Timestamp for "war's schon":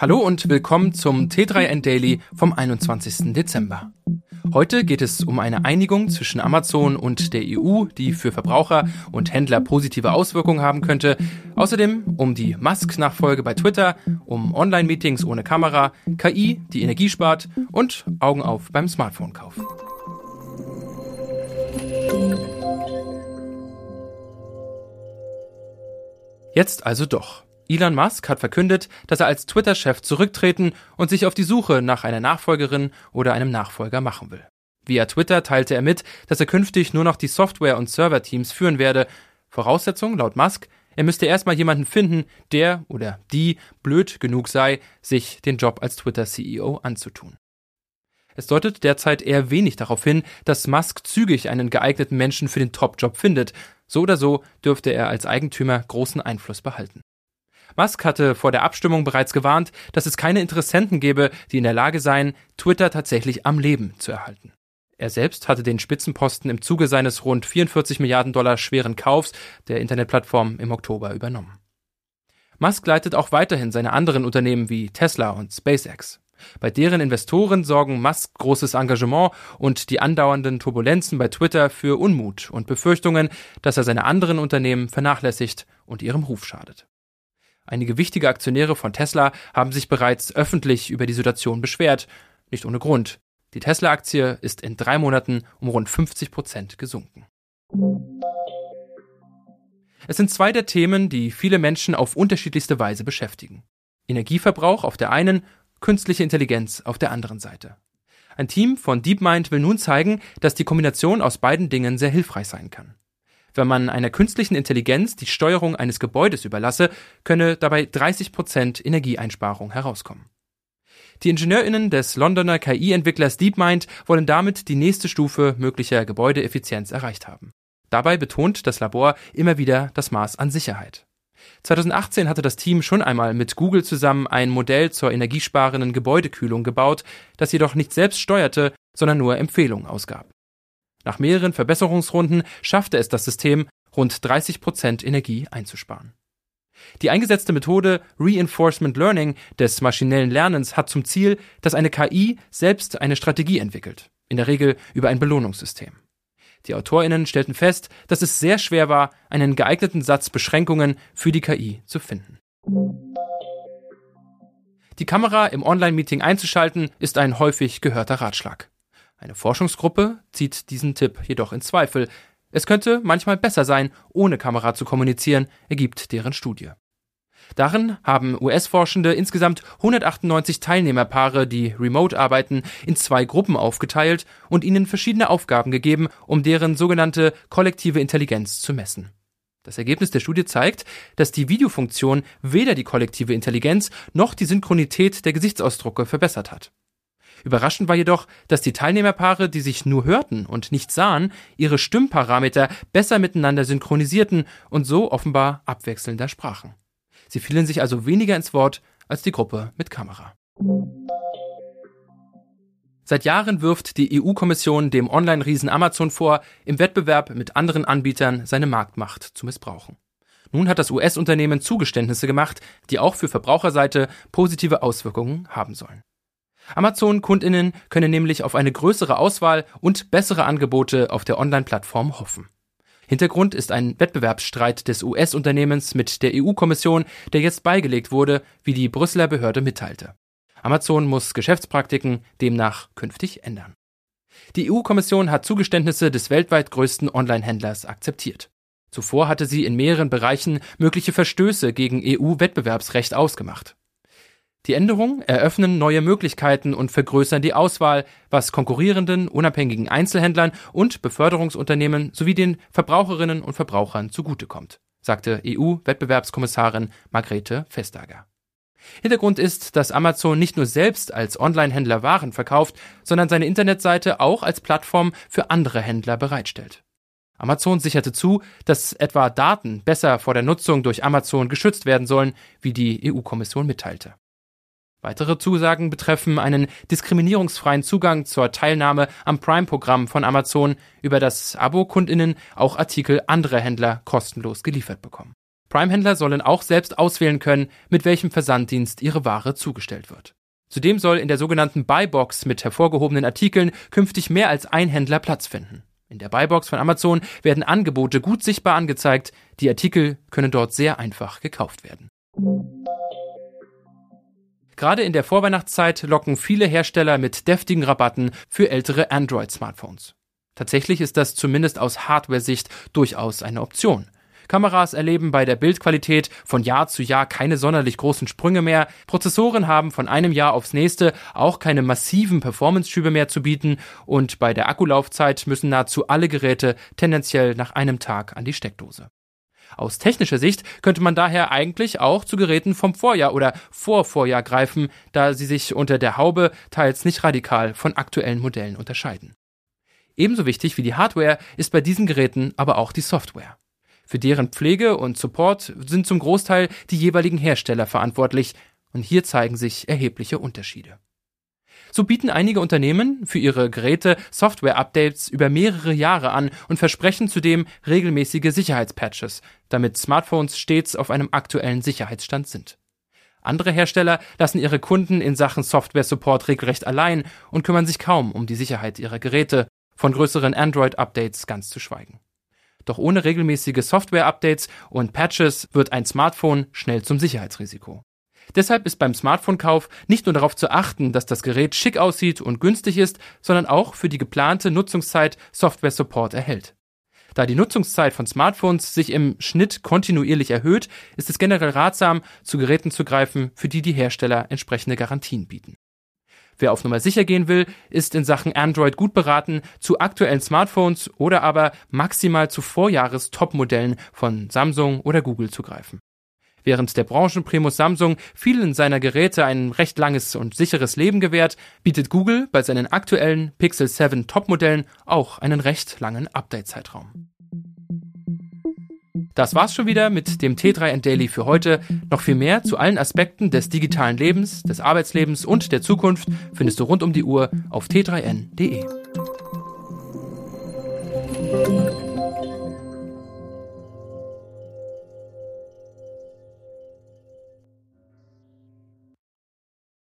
429.54-429.86